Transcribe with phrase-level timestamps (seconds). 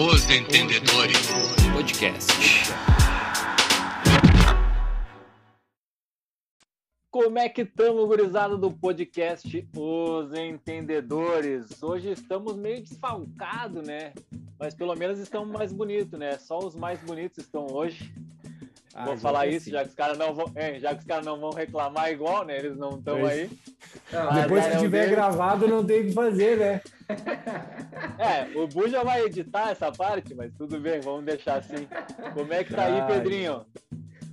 [0.00, 1.26] Os Entendedores
[1.72, 2.32] Podcast.
[7.10, 11.82] Como é que estamos, gurizada do podcast Os Entendedores?
[11.82, 14.12] Hoje estamos meio desfalcados, né?
[14.56, 16.38] Mas pelo menos estamos mais bonitos, né?
[16.38, 18.14] Só os mais bonitos estão hoje.
[18.98, 19.70] Ah, Vou falar isso, assim.
[19.70, 22.44] já que os caras não vão, é, já que os caras não vão reclamar igual,
[22.44, 22.58] né?
[22.58, 23.48] Eles não estão aí.
[24.34, 26.80] Depois que tiver gravado, não tem o que fazer, né?
[28.18, 31.86] É, o Bu já vai editar essa parte, mas tudo bem, vamos deixar assim.
[32.34, 33.64] Como é que tá aí, Pedrinho?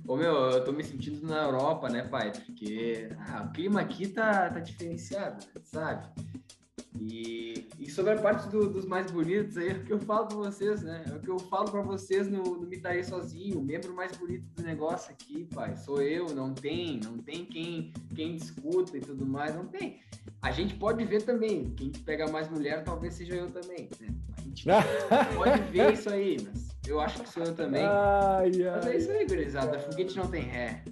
[0.08, 2.32] Ô meu, eu tô me sentindo na Europa, né, pai?
[2.32, 6.08] Porque ah, o clima aqui tá, tá diferenciado, sabe?
[7.00, 10.26] E, e sobre a parte do, dos mais bonitos aí, é o que eu falo
[10.26, 11.04] para vocês, né?
[11.10, 14.16] É o que eu falo para vocês no, no Me Daí Sozinho, o membro mais
[14.16, 19.00] bonito do negócio aqui, pai, sou eu, não tem, não tem quem, quem discuta e
[19.00, 20.00] tudo mais, não tem.
[20.42, 24.08] A gente pode ver também, quem pega mais mulher talvez seja eu também, né?
[24.36, 24.64] A gente
[25.34, 27.82] pode ver isso aí, mas eu acho que sou eu também.
[27.84, 28.76] Ai, ai.
[28.76, 30.84] Mas é isso aí, gurizada, foguete não tem ré.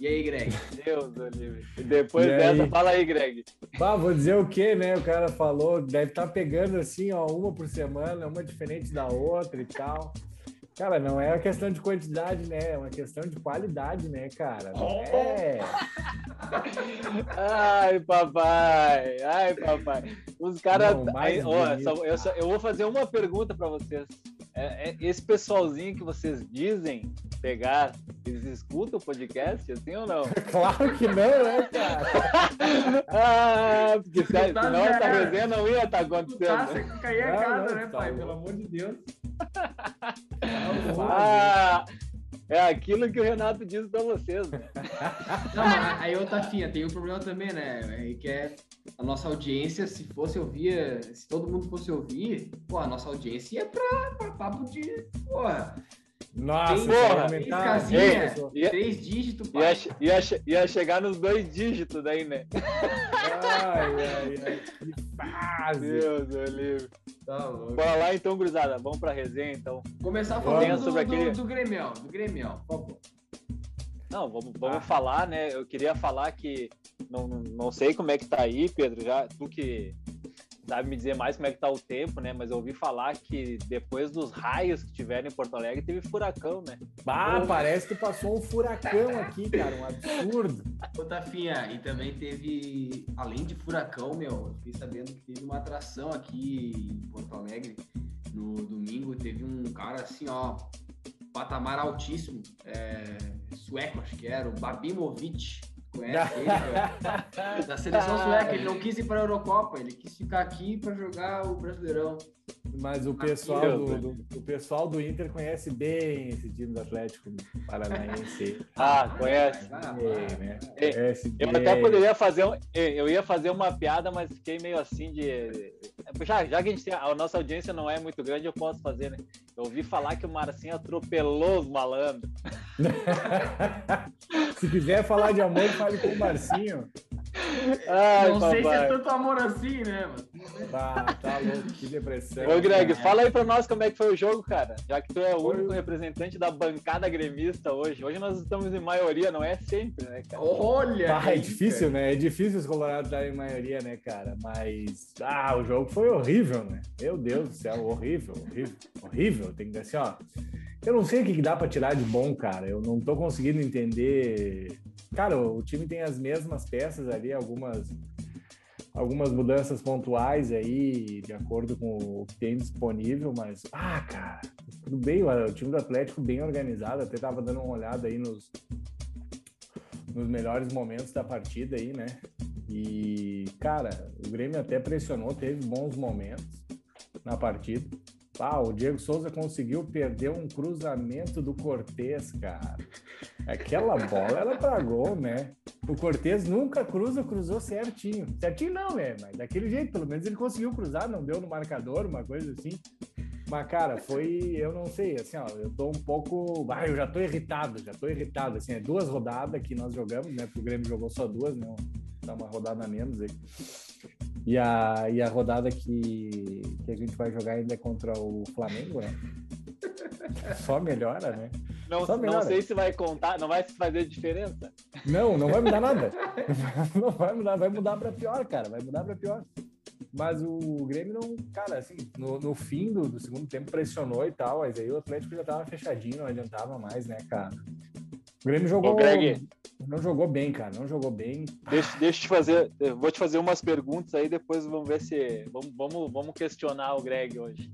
[0.00, 0.50] E aí, Greg?
[0.82, 1.62] Deus, Olivia.
[1.76, 2.68] Depois e dessa, aí?
[2.70, 3.44] fala aí, Greg.
[3.78, 4.96] Bah, vou dizer o que, né?
[4.96, 9.06] O cara falou, deve estar tá pegando assim, ó, uma por semana, uma diferente da
[9.08, 10.14] outra e tal.
[10.74, 12.70] Cara, não é uma questão de quantidade, né?
[12.70, 14.72] É uma questão de qualidade, né, cara?
[14.72, 15.58] Não é.
[17.36, 19.16] ai, papai!
[19.22, 20.16] Ai, papai!
[20.38, 20.92] Os caras.
[20.94, 24.06] Eu, eu, eu vou fazer uma pergunta para vocês.
[24.54, 27.92] É, é, esse pessoalzinho que vocês dizem pegar,
[28.26, 30.22] eles escutam o podcast, assim ou não?
[30.50, 33.04] claro que não, né, cara?
[33.08, 36.88] ah, porque se, senão essa resenha não ia estar tá acontecendo.
[36.88, 38.14] Tá, cair a casa, né, tá pai?
[38.14, 38.96] Pelo amor de Deus.
[40.98, 41.84] ah,
[42.50, 44.68] é aquilo que o Renato disse para vocês, né?
[45.54, 48.16] Não, mas aí, outra finha, tem um problema também, né?
[48.20, 48.56] Que é
[48.98, 53.60] a nossa audiência, se fosse ouvir, se todo mundo fosse ouvir, pô, a nossa audiência
[53.60, 55.74] ia pra, pra papo de, porra,
[56.34, 59.62] nossa, tem, porra, três casinhas, ia, três dígitos, pai.
[60.00, 62.46] Ia, ia, ia chegar nos dois dígitos daí, né?
[62.54, 65.80] Ai, ai, ai, que fase.
[65.80, 66.88] Deus, meu livro.
[67.26, 67.74] Tá louco.
[67.74, 69.82] Bora lá então, gurizada, vamos pra resenha então.
[70.02, 71.30] Começar falando do, sobre aquele...
[71.32, 72.98] do, do Grêmio, do Grêmio, por favor.
[74.10, 74.80] Não, vamos, vamos ah.
[74.80, 75.52] falar, né?
[75.52, 76.70] Eu queria falar que
[77.10, 79.94] não, não sei como é que tá aí, Pedro, já tu que
[80.70, 82.32] sabe me dizer mais como é que tá o tempo, né?
[82.32, 86.62] Mas eu ouvi falar que depois dos raios que tiveram em Porto Alegre, teve furacão,
[86.66, 86.78] né?
[87.04, 90.62] Bah, parece que passou um furacão aqui, cara, um absurdo.
[90.96, 95.56] Ô, Tafinha, e também teve, além de furacão, meu, eu fiquei sabendo que teve uma
[95.56, 97.76] atração aqui em Porto Alegre
[98.32, 100.56] no domingo, teve um cara assim, ó,
[101.32, 103.18] patamar altíssimo, é,
[103.56, 105.60] sueco, acho que era, o Babimovic.
[105.96, 110.40] Conhece ele, Da seleção sueca, ele não quis ir para a Eurocopa, ele quis ficar
[110.40, 112.18] aqui para jogar o Brasileirão.
[112.80, 117.30] Mas o pessoal do, do, o pessoal do Inter conhece bem esse time do Atlético
[117.66, 118.64] Paranaense.
[118.76, 119.68] ah, conhece.
[119.70, 120.58] Ah, bem, né?
[120.76, 121.60] conhece eu bem.
[121.60, 125.72] até poderia fazer um, eu ia fazer uma piada, mas fiquei meio assim de
[126.22, 128.80] já, já que a gente tem, a nossa audiência não é muito grande, eu posso
[128.80, 129.16] fazer, né?
[129.56, 132.30] Eu ouvi falar que o Marcinho atropelou os malandros.
[134.58, 136.88] Se quiser falar de amor, fale com o Marcinho.
[137.88, 138.62] Ai, não papai.
[138.62, 140.68] sei se é tanto amor assim, né, mano?
[140.70, 142.44] Tá, tá louco, que depressão.
[142.44, 143.02] Ô, Greg, cara.
[143.02, 144.74] fala aí pra nós como é que foi o jogo, cara.
[144.88, 148.04] Já que tu é o único representante da bancada gremista hoje.
[148.04, 150.42] Hoje nós estamos em maioria, não é sempre, né, cara?
[150.42, 151.18] Olha!
[151.18, 152.12] Ah, é difícil, né?
[152.12, 154.36] É difícil os colorados estarem em maioria, né, cara?
[154.42, 156.80] Mas, ah, o jogo foi horrível, né?
[157.00, 159.52] Meu Deus do céu, horrível, horrível, horrível.
[159.54, 160.14] Tem que assim, ó.
[160.84, 162.66] Eu não sei o que dá para tirar de bom, cara.
[162.66, 164.80] Eu não tô conseguindo entender.
[165.14, 167.92] Cara, o time tem as mesmas peças ali, algumas
[168.92, 174.40] algumas mudanças pontuais aí, de acordo com o que tem disponível, mas ah, cara,
[174.82, 178.50] tudo bem, o time do Atlético bem organizado, até tava dando uma olhada aí nos
[180.14, 182.06] nos melhores momentos da partida aí, né?
[182.68, 183.90] E, cara,
[184.24, 186.44] o Grêmio até pressionou, teve bons momentos
[187.24, 187.84] na partida.
[188.38, 192.76] Ah, o Diego Souza conseguiu perder um cruzamento do Cortez, cara.
[193.50, 195.50] Aquela bola era para gol, né?
[195.88, 198.24] O Cortez nunca cruza, cruzou certinho.
[198.38, 199.16] Certinho não, né?
[199.20, 202.78] Mas daquele jeito, pelo menos ele conseguiu cruzar, não deu no marcador, uma coisa assim.
[203.48, 206.64] Mas, cara, foi, eu não sei, assim, ó, eu tô um pouco.
[206.70, 208.56] Ah, eu já tô irritado, já tô irritado.
[208.56, 210.46] Assim, é duas rodadas que nós jogamos, né?
[210.46, 211.74] Porque o Grêmio jogou só duas, né?
[212.24, 213.30] Dá uma rodada a menos aí.
[214.46, 218.44] E a, e a rodada que, que a gente vai jogar ainda é contra o
[218.54, 219.12] Flamengo, né?
[220.64, 221.50] Só melhora, né?
[221.90, 224.72] Não, não sei se vai contar, não vai fazer diferença.
[225.04, 226.12] Não, não vai mudar nada.
[226.94, 228.68] Não vai mudar, vai mudar para pior, cara.
[228.68, 229.44] Vai mudar para pior.
[230.12, 234.30] mas o Grêmio não, cara, assim, no, no fim do, do, segundo tempo pressionou e
[234.30, 237.50] tal, mas aí o Atlético já tava fechadinho, não adiantava mais, né, cara?
[238.44, 238.92] O Grêmio jogou.
[238.92, 239.46] Ô, Greg,
[239.86, 240.70] não jogou bem, cara.
[240.78, 241.44] Não jogou bem.
[241.68, 242.72] Deixa, deixa eu te fazer.
[242.78, 245.44] Eu vou te fazer umas perguntas aí, depois vamos ver se.
[245.52, 247.70] Vamos, vamos, vamos questionar o Greg hoje.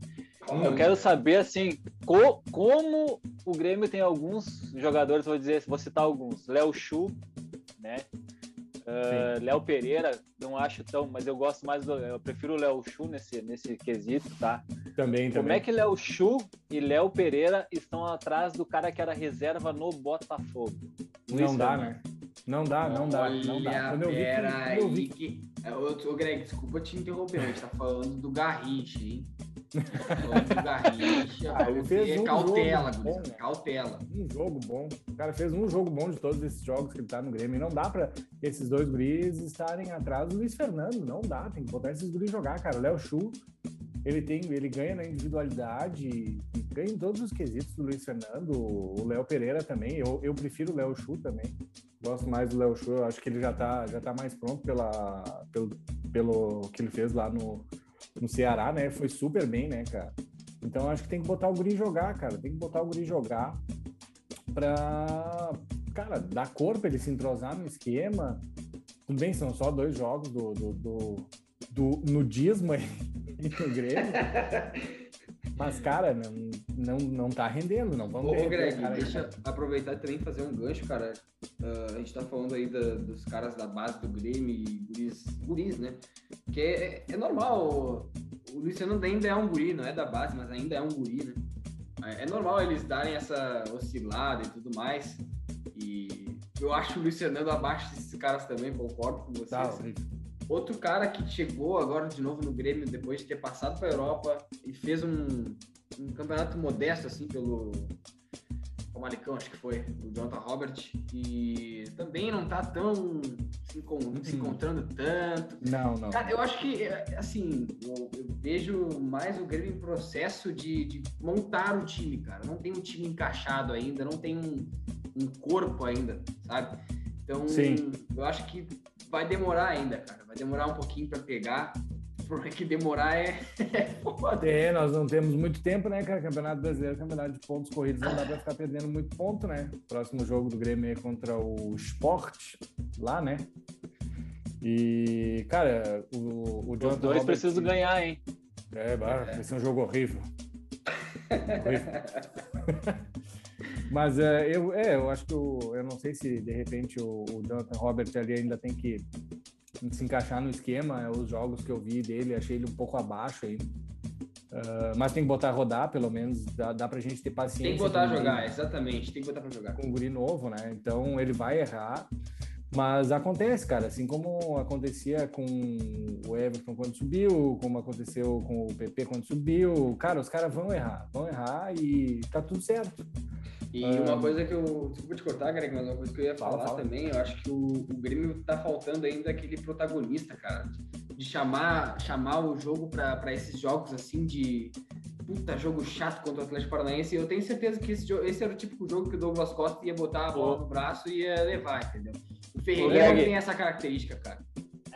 [0.51, 0.65] Hum.
[0.65, 6.05] Eu quero saber, assim, co, como o Grêmio tem alguns jogadores, vou dizer, vou citar
[6.05, 6.47] alguns.
[6.47, 7.11] Léo Chu,
[7.81, 7.97] né?
[8.87, 11.95] Uh, Léo Pereira, não acho tão, mas eu gosto mais do.
[11.95, 14.63] Eu prefiro o Léo Chu nesse, nesse quesito, tá?
[14.95, 15.57] Também, Como também.
[15.57, 16.39] é que Léo Chu
[16.71, 20.73] e Léo Pereira estão atrás do cara que era reserva no Botafogo?
[21.29, 22.01] Não dá, né?
[22.47, 23.91] Não dá, não dá, não dá.
[23.91, 25.09] Quando eu vi, que, eu vi...
[25.09, 25.45] que...
[26.09, 29.27] Ô, Greg, desculpa te interromper, a gente tá falando do Garrincha, hein?
[31.55, 33.99] Ah, ele fez um cautela, jogo bom, cautela.
[34.15, 34.89] Um jogo bom.
[35.09, 37.57] O cara fez um jogo bom de todos esses jogos que ele tá no Grêmio.
[37.57, 38.13] E não dá pra
[38.43, 41.05] esses dois guris estarem atrás do Luiz Fernando.
[41.05, 42.79] Não dá, tem que botar esses guris jogar, cara.
[42.79, 43.33] O Léo Chu,
[44.05, 46.41] ele tem, ele ganha na individualidade e
[46.73, 48.53] ganha em todos os quesitos do Luiz Fernando.
[48.53, 49.99] O Léo Pereira também.
[49.99, 51.47] Eu, eu prefiro o Léo Chu também.
[52.03, 52.93] Gosto mais do Léo Chu.
[52.93, 55.71] Eu acho que ele já tá, já tá mais pronto pela, pelo,
[56.13, 57.65] pelo que ele fez lá no
[58.21, 58.91] no Ceará, né?
[58.91, 60.13] Foi super bem, né, cara?
[60.63, 62.37] Então acho que tem que botar o Guri jogar, cara.
[62.39, 63.57] Tem que botar o Guri jogar
[64.53, 65.53] pra,
[65.95, 68.41] cara, dar corpo, ele se entrosar no esquema.
[69.07, 71.17] Tudo bem, são só dois jogos do, do, do,
[71.71, 72.83] do nudismo aí
[73.61, 74.13] no Grêmio.
[75.57, 79.37] Mas, cara, não, não, não tá rendendo, não vamos Ô, Greg, cara, deixa cara.
[79.45, 81.15] aproveitar também fazer um gancho, cara.
[81.61, 85.25] Uh, a gente tá falando aí da, dos caras da base do Grêmio e guris,
[85.43, 85.95] guris né?
[86.53, 88.11] Que é, é normal,
[88.53, 91.25] o Luciano ainda é um guri, não é da base, mas ainda é um guri,
[91.25, 91.35] né?
[92.05, 95.17] É, é normal eles darem essa oscilada e tudo mais.
[95.77, 99.51] E eu acho o Luciano abaixo desses caras também, concordo com vocês.
[99.51, 99.73] Tá,
[100.49, 103.93] Outro cara que chegou agora de novo no Grêmio depois de ter passado para a
[103.93, 105.27] Europa e fez um,
[105.99, 107.73] um campeonato modesto assim pelo
[108.97, 110.75] Famalicão, acho que foi, o Jonathan Robert,
[111.13, 113.21] e também não tá tão
[113.71, 114.15] se, se uhum.
[114.33, 115.59] encontrando tanto.
[115.69, 116.09] Não, não.
[116.09, 121.03] Cara, eu acho que, assim, eu, eu vejo mais o Grêmio em processo de, de,
[121.21, 122.41] montar o time, cara.
[122.47, 124.67] Não tem um time encaixado ainda, não tem um,
[125.15, 126.79] um corpo ainda, sabe?
[127.23, 127.93] Então, Sim.
[128.17, 128.67] eu acho que
[129.11, 130.25] vai demorar ainda, cara.
[130.25, 131.73] Vai demorar um pouquinho para pegar.
[132.29, 133.39] Porque demorar é,
[133.73, 134.49] é foda.
[134.49, 136.21] É, nós não temos muito tempo, né, cara?
[136.21, 139.71] Campeonato Brasileiro, campeonato de pontos corridos, não dá pra ficar perdendo muito ponto, né?
[139.89, 142.57] Próximo jogo do Grêmio é contra o Sport,
[142.99, 143.39] lá, né?
[144.61, 148.21] E, cara, o, o Jonathan Os dois precisam ganhar, hein?
[148.75, 150.21] É, vai ser um jogo horrível.
[151.65, 152.03] horrível.
[153.91, 157.25] Mas é, eu, é, eu acho que o, eu não sei se de repente o,
[157.33, 158.97] o Jonathan Robert ali ainda tem que
[159.91, 161.11] se encaixar no esquema.
[161.11, 163.57] Os jogos que eu vi dele, achei ele um pouco abaixo aí.
[164.57, 167.65] Uh, mas tem que botar a rodar, pelo menos, dá, dá pra gente ter paciência.
[167.65, 169.75] Tem que botar a jogar, guri, exatamente, tem que botar pra jogar.
[169.75, 170.73] Com um guri novo, né?
[170.73, 172.09] Então ele vai errar,
[172.75, 175.45] mas acontece, cara, assim como acontecia com
[176.27, 180.73] o Everton quando subiu, como aconteceu com o PP quando subiu, cara, os caras vão
[180.73, 183.05] errar, vão errar e tá tudo certo.
[183.73, 184.03] E ah.
[184.03, 184.91] uma coisa que eu.
[184.91, 186.83] Desculpa te cortar, Greg, mas uma coisa que eu ia falar fala, fala.
[186.83, 190.69] também, eu acho que o, o Grêmio tá faltando ainda aquele protagonista, cara.
[191.15, 194.71] De chamar, chamar o jogo para esses jogos assim de.
[195.27, 197.17] Puta, jogo chato contra o Atlético Paranaense.
[197.17, 199.93] Eu tenho certeza que esse, esse era o típico jogo que o Douglas Costa ia
[199.93, 202.13] botar a bola no braço e ia levar, entendeu?
[202.55, 204.39] O Ferreira não tem essa característica, cara.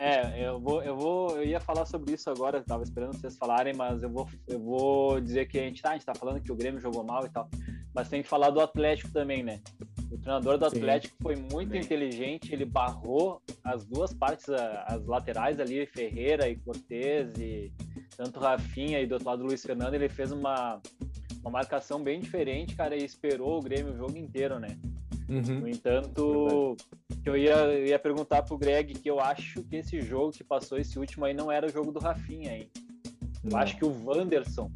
[0.03, 3.37] É, eu vou, eu vou, eu ia falar sobre isso agora, eu tava esperando vocês
[3.37, 6.41] falarem, mas eu vou, eu vou dizer que a gente tá, a gente tá falando
[6.41, 7.47] que o Grêmio jogou mal e tal,
[7.93, 9.61] mas tem que falar do Atlético também, né?
[10.09, 11.23] O treinador do Atlético Sim.
[11.23, 11.81] foi muito Bem.
[11.81, 17.71] inteligente, ele barrou as duas partes, as laterais ali, Ferreira e Cortez, e
[18.15, 20.81] tanto Rafinha e do outro lado Luiz Fernando, ele fez uma,
[21.41, 24.77] uma marcação bem diferente, cara, e esperou o Grêmio o jogo inteiro, né?
[25.29, 25.61] Uhum.
[25.61, 26.75] No entanto,
[27.25, 30.77] eu ia, eu ia perguntar pro Greg que eu acho que esse jogo que passou,
[30.77, 32.69] esse último aí, não era o jogo do Rafinha, hein?
[33.43, 33.57] Eu não.
[33.57, 34.69] acho que o Wanderson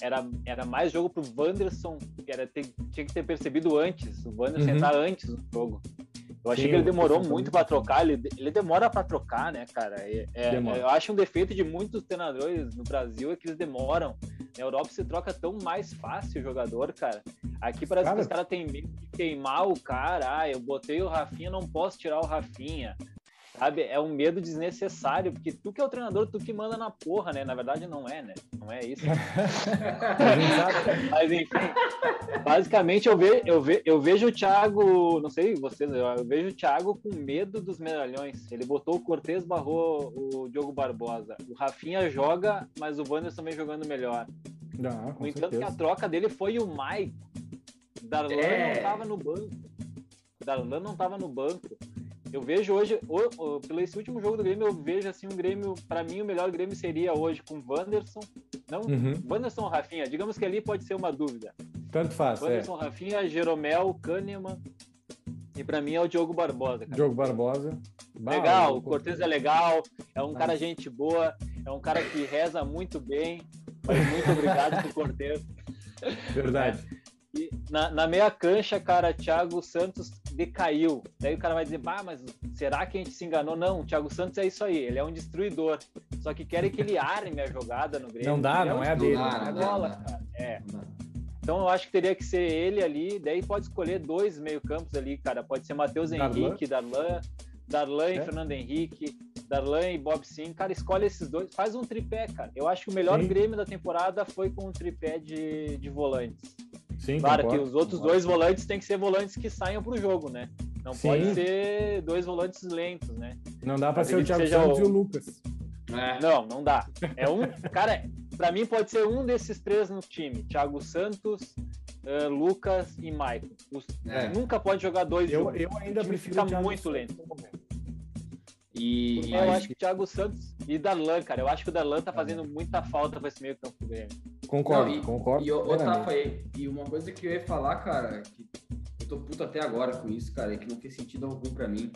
[0.00, 4.34] era, era mais jogo pro Wanderson, que era, ter, tinha que ter percebido antes, o
[4.36, 4.76] Wanderson uhum.
[4.76, 5.80] entrar antes do jogo.
[6.44, 9.66] Eu achei Sim, que ele demorou muito para trocar, ele, ele demora para trocar, né,
[9.74, 9.96] cara?
[9.98, 14.16] É, é, eu acho um defeito de muitos treinadores no Brasil é que eles demoram.
[14.56, 17.20] Na Europa se troca tão mais fácil o jogador, cara.
[17.60, 18.16] Aqui parece cara...
[18.16, 20.38] que os caras têm medo de queimar o cara.
[20.38, 22.96] Ah, eu botei o Rafinha, não posso tirar o Rafinha.
[23.58, 23.82] Sabe?
[23.82, 27.32] É um medo desnecessário, porque tu que é o treinador, tu que manda na porra,
[27.32, 27.44] né?
[27.44, 28.34] Na verdade, não é, né?
[28.58, 29.04] Não é isso.
[31.10, 31.46] Mas, enfim,
[32.44, 36.52] basicamente, eu, ve, eu, ve, eu vejo o Thiago, não sei vocês, eu vejo o
[36.52, 38.50] Thiago com medo dos medalhões.
[38.52, 41.36] Ele botou o Cortez, barrou o Diogo Barbosa.
[41.48, 44.26] O Rafinha joga, mas o Wanderson também jogando melhor.
[44.78, 45.66] Não, com no entanto, certeza.
[45.66, 47.14] que a troca dele foi o Mike.
[48.02, 48.66] Darlan É.
[48.66, 49.50] não estava no banco.
[50.44, 51.76] Darlan não estava no banco.
[52.32, 55.36] Eu vejo hoje, o- o- pelo esse último jogo do Grêmio, eu vejo assim um
[55.36, 58.20] Grêmio, para mim o melhor Grêmio seria hoje com Wanderson,
[58.70, 59.14] não, Uhum.
[59.30, 61.54] Wanderson ou Rafinha, digamos que ali pode ser uma dúvida.
[61.90, 62.44] Tanto faz, é.
[62.44, 64.58] Wanderson, Rafinha, Jeromel, Kahneman
[65.56, 66.80] e para mim é o Diogo Barbosa.
[66.84, 66.94] cara.
[66.96, 67.78] Diogo Barbosa.
[68.18, 69.82] Legal, o o Cortez é legal,
[70.14, 73.42] é um cara gente boa, é um cara que reza muito bem,
[73.86, 75.46] mas muito obrigado pro Cortez.
[76.34, 76.82] Verdade.
[77.38, 81.02] E na, na meia cancha, cara, Thiago Santos decaiu.
[81.18, 82.22] Daí o cara vai dizer, bah, mas
[82.54, 83.56] será que a gente se enganou?
[83.56, 85.78] Não, o Thiago Santos é isso aí, ele é um destruidor.
[86.20, 88.30] Só que querem que ele arme a jogada no Grêmio.
[88.30, 89.16] Não dá, Ele não um é a Não dele.
[89.16, 89.96] não bola, não dá.
[89.96, 90.20] cara.
[90.34, 90.60] É.
[90.72, 90.86] Não dá.
[91.42, 95.16] Então eu acho que teria que ser ele ali, daí pode escolher dois meio-campos ali,
[95.16, 95.42] cara.
[95.44, 96.10] Pode ser Matheus.
[96.10, 97.20] Henrique, Darlan,
[97.68, 98.22] Darlan e É.
[98.22, 99.16] Fernando Henrique,
[99.48, 100.52] Darlan e Bob Sim.
[100.52, 102.50] Cara, escolhe esses dois, faz um tripé, cara.
[102.56, 103.28] Eu acho que o melhor Sim.
[103.28, 106.56] Grêmio da temporada foi com um tripé de, de volantes.
[107.06, 108.12] Sim, Claro concordo, que os outros concordo.
[108.12, 110.48] dois volantes têm que ser volantes que saiam pro jogo, né?
[110.84, 111.08] Não Sim.
[111.08, 113.38] pode ser dois volantes lentos, né?
[113.62, 115.40] Não dá pra ser o Thiago Santos o- e o Lucas.
[115.92, 116.20] É.
[116.20, 116.86] Não, não dá.
[117.16, 118.04] É um, cara,
[118.36, 121.54] para mim pode ser um desses três no time: Thiago Santos,
[122.04, 123.48] eh, Lucas e Maicon.
[123.72, 124.28] Os- É.
[124.28, 127.16] Nunca pode jogar dois Eu, eu ainda prefiro fica o Thiago muito Santos lento.
[128.74, 131.40] E, eu acho que Thiago Santos e Darlan, cara.
[131.40, 134.08] Eu acho que o Darlan tá fazendo muita falta pra esse meio campo do Grêmio.
[134.46, 135.44] Concordo, Não, e- concordo.
[135.44, 135.98] E, ô, plenamente.
[135.98, 138.46] Tafa, e, e uma coisa que eu ia falar, cara, que
[139.08, 141.90] tô puto até agora com isso, cara, e que não fez sentido algum pra mim.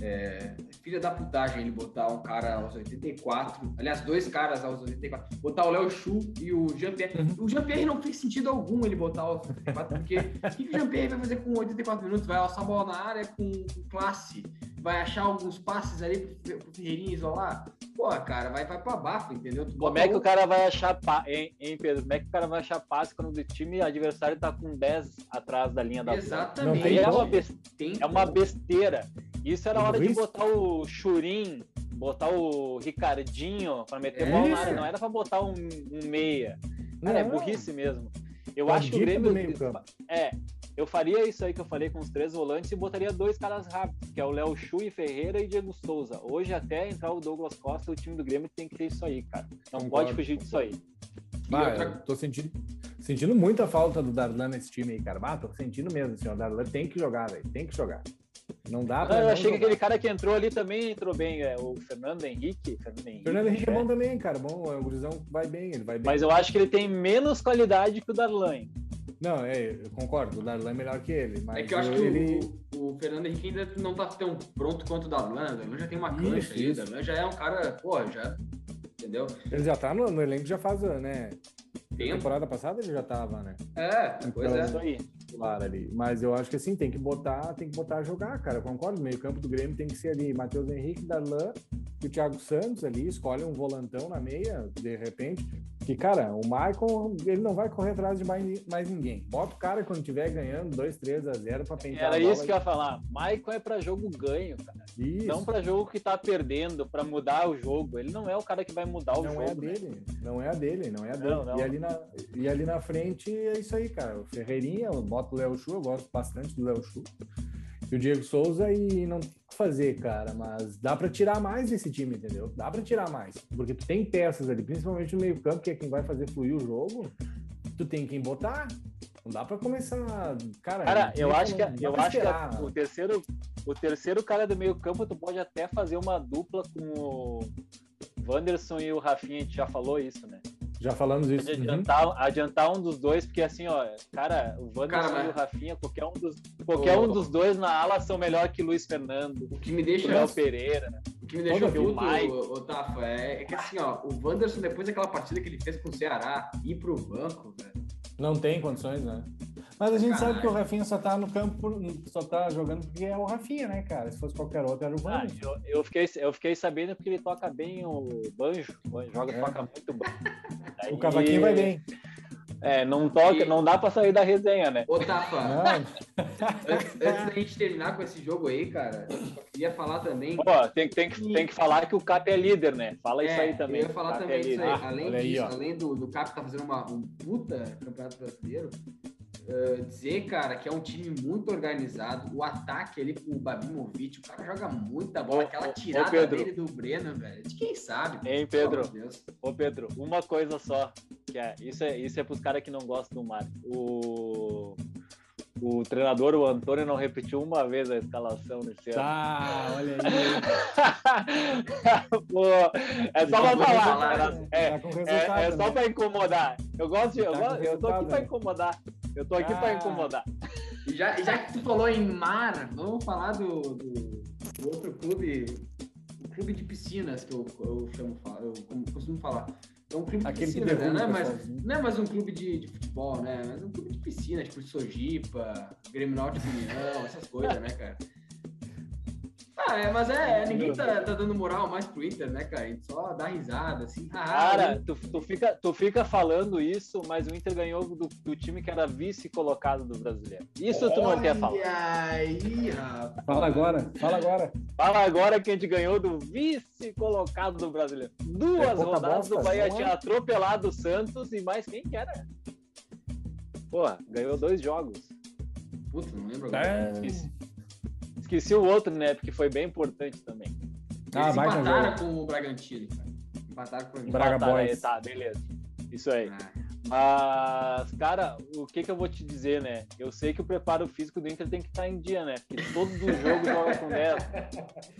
[0.00, 5.38] É, filha da putagem ele botar um cara aos 84, aliás, dois caras aos 84,
[5.38, 7.20] botar o Léo Chu e o Jean-Pierre.
[7.20, 7.44] Uhum.
[7.44, 10.22] O Jean-Pierre não fez sentido algum ele botar aos 84, porque o
[10.56, 12.26] que, o Jean-Pierre vai fazer com 84 minutos?
[12.26, 14.44] Vai alçar a bola na área com, com classe,
[14.80, 17.66] vai achar alguns passes ali pro, pro Ferreirinha isolar.
[17.96, 19.64] Pô, cara, vai, vai pra bafo, entendeu?
[19.66, 21.22] Tu Como é que o- cara vai achar pa...
[21.26, 22.02] hein, hein, Pedro?
[22.02, 25.18] Como é que o cara vai achar passe quando o time adversário tá com 10
[25.30, 26.22] atrás da linha da bola?
[26.52, 26.98] Exatamente.
[26.98, 29.10] É uma, bes- Tem é uma besteira.
[29.44, 31.62] Isso era hora de botar o Churim,
[31.94, 34.72] botar o Ricardinho pra meter É bola na área.
[34.74, 36.58] Não era pra botar um, um meia.
[37.02, 38.10] Cara, é burrice mesmo.
[38.54, 39.32] Eu Uma acho que o Grêmio.
[40.08, 40.30] É,
[40.76, 43.66] eu faria isso aí que eu falei com os três volantes e botaria dois caras
[43.66, 46.20] rápidos, que é o Léo Chu e Ferreira e Diego Souza.
[46.22, 49.22] Hoje, até entrar o Douglas Costa, o time do Grêmio tem que ter isso aí,
[49.22, 49.48] cara.
[49.72, 50.72] Não Concordo, pode fugir disso aí.
[51.48, 52.50] Bah, E outra- tô sentindo,
[53.02, 55.18] sentindo muita falta do Darlan nesse time aí, cara.
[55.18, 58.02] Bah, tô sentindo mesmo, assim, o Darlan tem que jogar, velho, tem que jogar.
[58.68, 59.66] Não dá pra Ah, eu achei que jogar.
[59.66, 62.76] aquele cara que entrou ali também entrou bem, é, o Fernando Henrique.
[62.82, 63.76] Fernando Henrique, Fernando Henrique é é.
[63.76, 66.06] bom também, cara, bom, o gurizão vai bem, ele vai bem.
[66.06, 68.54] Mas eu acho que ele tem menos qualidade que o Darlan.
[68.56, 68.70] hein?
[69.20, 71.90] Não, é, eu concordo, o Darlan é melhor que ele, mas É que eu acho
[71.92, 72.40] que ele...
[72.74, 75.44] o, o Fernando Henrique ainda não tá tão pronto quanto o Darlan.
[75.44, 76.70] O Darlan já tem uma cancha Isso, aí.
[76.70, 76.74] O.
[76.74, 78.36] Darlan já é um cara, pô, já.
[78.98, 79.26] Entendeu?
[79.50, 81.30] ele já tá no, no elenco já faz, né?
[81.96, 82.16] Tempo.
[82.16, 83.54] Temporada passada ele já tava, né?
[83.76, 84.64] É, pois Então, é.
[84.64, 84.98] Isso aí.
[85.64, 85.90] ali.
[85.92, 88.58] Mas eu acho que assim, tem que botar, tem que botar a jogar, cara.
[88.58, 89.00] Eu concordo.
[89.00, 91.52] O meio-campo do Grêmio tem que ser ali Matheus Henrique, Darlan
[92.02, 95.46] e o Thiago Santos ali, escolhe um volantão na meia, de repente.
[95.84, 99.24] Que, cara, o Michael, ele não vai correr atrás de mais, mais ninguém.
[99.28, 102.52] Bota o cara quando tiver ganhando 2, 3 a 0 pra pentear Era isso que
[102.52, 103.02] eu ia falar.
[103.10, 104.84] Maicon é pra jogo ganho, cara.
[104.96, 105.26] Isso.
[105.26, 107.98] Não pra jogo que tá perdendo, pra mudar o jogo.
[107.98, 109.42] Ele não é o cara que vai mudar o Não jogo.
[109.42, 109.60] é a né?
[109.60, 111.34] dele, não é a dele, não é a dele.
[111.34, 111.58] Não, não.
[111.58, 111.98] E, ali na,
[112.36, 114.18] e ali na frente é isso aí, cara.
[114.20, 117.02] O Ferreirinha, eu boto o Léo Chu, eu gosto bastante do Léo Chu.
[117.92, 121.38] E o Diego Souza e não tem o que fazer, cara, mas dá pra tirar
[121.38, 122.50] mais desse time, entendeu?
[122.56, 125.90] Dá pra tirar mais, porque tu tem peças ali, principalmente no meio-campo, que é quem
[125.90, 127.12] vai fazer fluir o jogo.
[127.76, 128.66] Tu tem quem botar.
[129.22, 129.98] Não dá pra começar,
[130.62, 130.84] cara.
[130.84, 132.62] Cara, eu acho que, eu acho que esperar.
[132.62, 133.22] o terceiro,
[133.66, 137.40] o terceiro cara do meio campo, tu pode até fazer uma dupla com o
[138.26, 140.40] Wanderson e o Rafinha, a gente já falou isso, né?
[140.82, 141.46] Já falamos isso.
[141.46, 141.62] Pode uhum.
[141.74, 146.04] adiantar, adiantar um dos dois, porque assim, ó, cara, o Wanderson e o Rafinha, qualquer
[146.06, 149.70] um dos, qualquer um dos dois na ala são melhor que Luiz Fernando, O que
[149.70, 150.08] me o deixa.
[150.08, 150.92] Léo Pereira.
[151.22, 154.26] O que me deixou Toda puto, ô, ô, Tafa, é, é que assim, ó, o
[154.26, 157.86] Wanderson, depois daquela partida que ele fez com o Ceará, ir pro banco, velho.
[158.18, 159.22] Não tem condições, né?
[159.78, 160.28] Mas a gente Caralho.
[160.34, 163.24] sabe que o Rafinha só tá no campo, por- só tá jogando porque é o
[163.24, 164.10] Rafinha, né, cara?
[164.12, 165.48] Se fosse qualquer outro, era o Ah, Wanderson.
[165.66, 168.78] eu, eu, fiquei, eu fiquei sabendo porque ele toca bem o banjo,
[169.12, 169.40] joga, É.
[169.40, 169.92] toca muito
[170.90, 171.82] O cavaquinho vai bem.
[172.64, 174.84] É, não toca, E- não dá pra sair da resenha, né?
[174.86, 175.94] Ô, Tafa, Não, antes,
[177.02, 180.36] antes da gente terminar com esse jogo aí, cara, eu só queria queria falar também.
[180.36, 182.96] Pô, tem, tem, que, tem que falar que o Cap é líder, né?
[183.02, 183.80] Fala isso É, aí também.
[183.80, 184.68] Eu ia falar Cap também é isso aí.
[184.68, 185.46] Ah, além aí, disso, ó.
[185.48, 188.70] além do, do Cap tá fazendo uma, um puta campeonato brasileiro,
[189.48, 192.34] eh, dizer, cara, que é um time muito organizado.
[192.36, 195.42] O ataque ali com o Babimovic, o cara joga muita bola.
[195.42, 196.36] Ô, Aquela ô, ô, tirada Pedro.
[196.36, 197.42] dele do Breno, velho.
[197.42, 198.28] De quem sabe?
[198.28, 198.82] Hein, Pedro?
[199.40, 200.92] Ô Pedro, uma coisa só,
[201.26, 203.50] que é, isso é, isso é pros caras que não gostam do Mário.
[203.64, 204.76] O,
[205.60, 208.94] o treinador, o Antônio, não repetiu uma vez a escalação nesse ano.
[208.98, 210.02] Tá, olha aí.
[212.32, 212.44] Pô,
[213.14, 214.12] é só pra Vou falar.
[214.14, 214.48] era- né?
[214.50, 215.70] é, Tá é, é só né?
[215.70, 216.56] pra incomodar.
[216.78, 217.20] Eu gosto de.
[217.20, 218.24] Eu, Tá gosto- com eu tô aqui resultado, pra né?
[218.24, 218.78] incomodar.
[219.14, 219.74] Eu tô aqui pra Ah.
[219.74, 220.24] incomodar.
[220.88, 225.44] E já, já que tu falou em mar, vamos falar do, do, do outro clube,
[226.24, 228.52] o clube de piscinas que eu, eu chamo, eu
[228.92, 229.46] costumo falar.
[229.92, 230.90] É um clube de Aquele que piscinas, né?
[230.90, 233.42] Não é mais, não é mais um clube de, de futebol, né?
[233.46, 237.96] Mas um clube de piscina, tipo de Sojipa, Grêmio Náutico União, essas coisas, né, cara?
[239.72, 242.64] Ah, é, mas é, ninguém tá, tá dando moral mais pro Inter, né, cara?
[242.64, 244.06] A gente só dá risada, assim.
[244.12, 248.36] Ah, Cara, tu, tu, fica, tu fica falando isso, mas o Inter ganhou do, do
[248.36, 250.46] time que era vice-colocado do brasileiro.
[250.60, 251.52] Isso tu não quer falar.
[251.52, 253.24] Olha aí, rapaz.
[253.24, 254.52] Fala agora, fala agora.
[254.76, 258.12] Fala agora que a gente ganhou do vice-colocado do brasileiro.
[258.22, 259.70] Duas É rodadas bosta, do Bahia é?
[259.70, 262.26] tinha atropelado o Santos e mais quem que era?
[263.70, 264.98] Porra, ganhou dois jogos.
[265.90, 266.66] Puta, não lembro agora.
[266.66, 266.92] É.
[266.92, 267.32] Esqueci.
[268.36, 269.12] Esqueci o outro, né?
[269.14, 270.48] Porque foi bem importante também.
[271.14, 271.98] Ah, Eles com empataram jogo.
[271.98, 273.08] com o Bragantino, cara.
[273.50, 274.12] Empataram com o Bragantino.
[274.12, 274.80] Braga Empataram aí, Boys.
[274.80, 275.40] Tá, beleza.
[275.90, 276.30] Isso aí.
[276.90, 279.84] Ah, Mas, cara, o que que eu vou te dizer, né?
[279.98, 282.36] Eu sei que o preparo físico do Inter tem que estar em dia, né?
[282.48, 284.14] Porque todo do jogo joga com 10.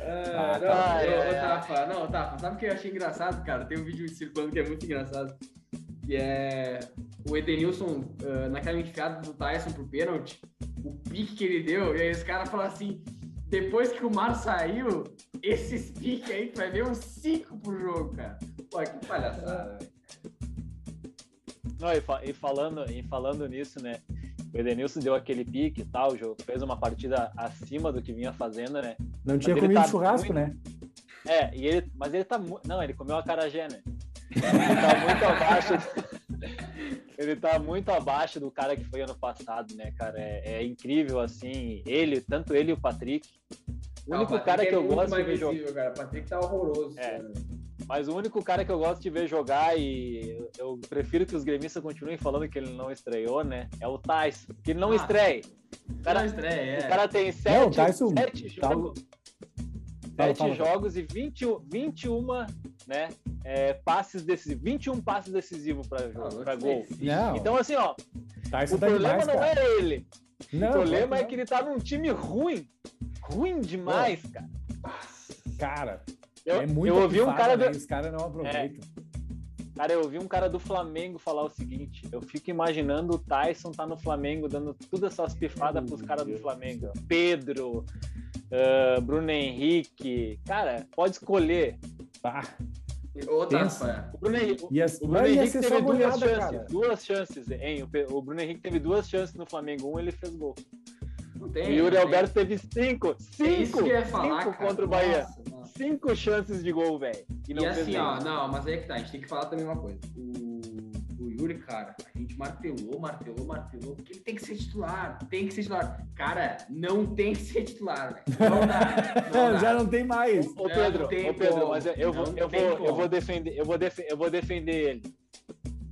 [0.00, 1.40] Ah, Ah, não, tá, eu- é.
[1.40, 3.64] Tafa, não, Tafa, sabe o que eu achei engraçado, cara?
[3.64, 5.36] Tem um vídeo circulando que é muito engraçado.
[6.06, 6.78] Que é
[7.28, 10.40] o Edenilson, ah, naquela enfiada do Tyson pro pênalti,
[10.88, 13.02] o pique que ele deu, e aí os caras falam assim:
[13.48, 15.04] depois que o Mar saiu,
[15.42, 18.38] esses piques aí, tu vai ver uns 5 pro jogo, cara.
[18.70, 19.90] Pô, que palhaçada, velho.
[21.80, 24.00] Não, e, fa- e falando, e falando nisso, né?
[24.52, 28.12] O Edenilson deu aquele pique e tal, o jogo, fez uma partida acima do que
[28.12, 28.96] vinha fazendo, né?
[29.24, 30.56] Não tinha Mas ele comido tá churrasco, muito- né?
[31.26, 32.66] É, e ele, mas ele tá muito.
[32.66, 33.80] Não, ele comeu a carajé, né?
[34.30, 35.74] Ele tá muito abaixo.
[37.18, 40.18] Ele tá muito abaixo do cara que foi ano passado, né, cara?
[40.20, 41.82] É, é incrível, assim.
[41.84, 43.28] Ele, tanto ele e o Patrick.
[44.06, 45.72] O Não, único Patrick cara é que eu muito gosto de ver jogar.
[45.74, 45.90] cara.
[45.90, 46.98] O Patrick tá horroroso.
[46.98, 47.10] É.
[47.10, 47.32] cara.
[47.86, 51.34] Mas o único cara que eu gosto de ver jogar e eu- eu prefiro que
[51.34, 53.68] os gremistas continuem falando que ele não estreou, né?
[53.80, 54.52] É o Tyson.
[54.62, 54.96] Que ele não Ah.
[54.96, 55.40] estreia.
[55.90, 56.78] O cara, Não estreia, é.
[56.86, 59.06] o cara tem sete, Não, o Tyson sete tá- jogos.
[60.16, 60.54] Fala, Sete fala.
[60.54, 62.46] jogos e 21, 21
[62.88, 63.10] né,
[63.44, 64.64] é, passes decisivos.
[64.64, 66.06] 21 passes decisivos para
[66.46, 66.86] Ah, gol.
[66.98, 67.94] Não, Então, assim, ó,
[68.50, 69.60] Tyson o tá problema demais, não cara.
[69.60, 70.06] é ele.
[70.52, 72.66] Não, o problema claro é que ele tá num time ruim.
[73.20, 74.48] Ruim demais, cara.
[75.58, 76.02] Cara,
[76.46, 77.68] Eu, é muito eu ouvi um cara né?
[77.68, 78.80] do, Os caras não aproveitam.
[79.76, 83.70] Cara, eu ouvi um cara do Flamengo falar o seguinte: eu fico imaginando o Tyson
[83.70, 86.90] tá no Flamengo dando todas essas pifadas pros caras do Flamengo.
[87.06, 87.84] Pedro,
[88.50, 90.40] ah, Bruno Henrique.
[90.46, 91.78] Cara, pode escolher.
[93.48, 93.86] Pensa.
[93.86, 94.10] Tafa.
[94.14, 96.38] O Bruno Henrique, o Bruno Henrique teve duas chances.
[96.38, 96.66] cara.
[96.70, 97.88] Duas chances, hein?
[98.10, 99.92] O Bruno Henrique teve duas chances no Flamengo.
[99.92, 100.54] Um ele fez gol.
[101.34, 101.66] Não tem.
[101.68, 102.00] o Yuri não tem.
[102.00, 103.16] Alberto teve cinco.
[103.40, 103.86] É isso Cinco!
[103.86, 104.68] ia falar, cinco cara.
[104.68, 105.22] contra o Bahia.
[105.22, 105.72] Nossa, nossa.
[105.78, 107.24] Cinco chances de gol, velho.
[107.48, 109.20] E E, não fez assim, ó, não, mas aí é que tá, a gente tem
[109.20, 109.98] que falar também uma coisa.
[110.16, 110.60] O
[111.48, 115.54] Yuri, cara, a gente martelou, martelou, martelou, porque ele tem que ser titular, tem que
[115.54, 116.06] ser titular.
[116.14, 118.50] Cara, não tem que ser titular, velho.
[118.50, 119.58] Não dá, não dá.
[119.58, 120.46] Já não tem mais.
[120.56, 123.64] Ô Pedro, ô Pedro, como, mas eu, eu vou, eu vou, eu vou defender, eu
[123.64, 125.14] vou, defe- eu vou defender ele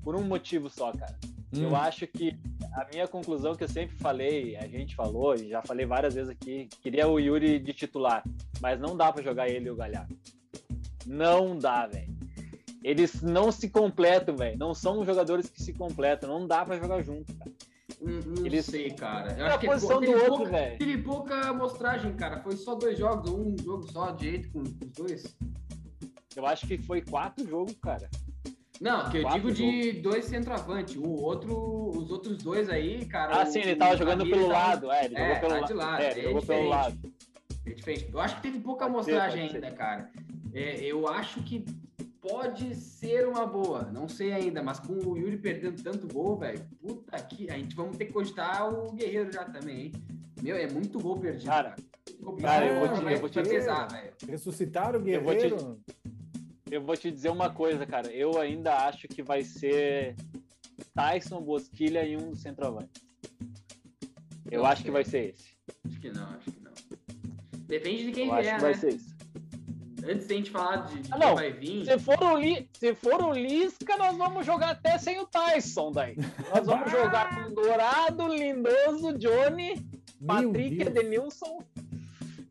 [0.02, 1.16] por um motivo só, cara.
[1.52, 1.76] Eu Hum.
[1.76, 2.36] acho que
[2.74, 6.28] a minha conclusão que eu sempre falei, a gente falou e já falei várias vezes
[6.30, 8.22] aqui, queria o Yuri de titular,
[8.60, 10.14] mas não dá pra jogar ele e o Galhardo.
[11.06, 12.15] Não dá, velho.
[12.86, 14.56] Eles não se completam, velho.
[14.56, 16.28] Não são jogadores que se completam.
[16.30, 17.50] Não dá pra jogar junto, cara.
[18.00, 19.32] Não, não Ele- sei, cara.
[19.32, 20.78] Eu É a acho que ele posição do outro, velho.
[20.78, 22.38] Teve pouca amostragem, cara.
[22.44, 25.36] Foi só dois jogos, um jogo só direito com os dois.
[26.36, 28.08] Eu acho que foi quatro jogos, cara.
[28.80, 30.96] Não, que eu digo de dois centroavante.
[30.96, 33.40] O outro, os outros dois aí, cara.
[33.40, 34.92] Ah, sim, ele tava jogando Ramires pelo tava- lado.
[34.92, 35.66] É, ele É, jogou pelo tá lado.
[35.66, 36.68] de lado, É, ele é jogou pelo diferente.
[36.68, 37.12] lado.
[37.66, 38.08] É diferente.
[38.12, 40.08] Eu acho que teve pouca amostragem ainda, cara.
[40.54, 41.64] É, eu acho que
[42.28, 43.82] pode ser uma boa.
[43.92, 46.60] Não sei ainda, mas com o Yuri perdendo tanto gol, velho.
[46.80, 47.50] Puta que.
[47.50, 49.92] A gente vamos ter que cogitar o Guerreiro já também, hein?
[50.42, 51.74] Meu, é muito gol perdido, Cara,
[52.40, 52.66] cara.
[52.66, 54.12] Eu vou te- vai- eu vou te vai dizer- pesar, velho.
[54.28, 55.80] Ressuscitaram o Eu vou te- Guerreiro.
[56.70, 58.08] Eu vou te dizer uma coisa, cara.
[58.12, 60.16] Eu ainda acho que vai ser
[60.94, 63.00] Tyson, Bosquilha e um do centroavante.
[64.50, 64.92] Eu Não acho que sei.
[64.92, 65.56] vai ser esse.
[65.86, 66.72] Acho que não, acho que não.
[67.66, 68.78] Depende de quem Eu acho vier, que vai né?
[68.78, 69.15] ser isso.
[70.08, 71.34] Antes de a gente falar de, de Ah, quem não.
[71.34, 71.84] vai vir.
[71.84, 72.70] Se for, o Li...
[72.78, 76.16] Se for o Lisca, nós vamos jogar até sem o Tyson daí.
[76.54, 79.74] Nós vamos jogar com Dourado, Lindoso, Johnny,
[80.20, 80.88] Meu Patrick, Deus.
[80.88, 81.58] Edenilson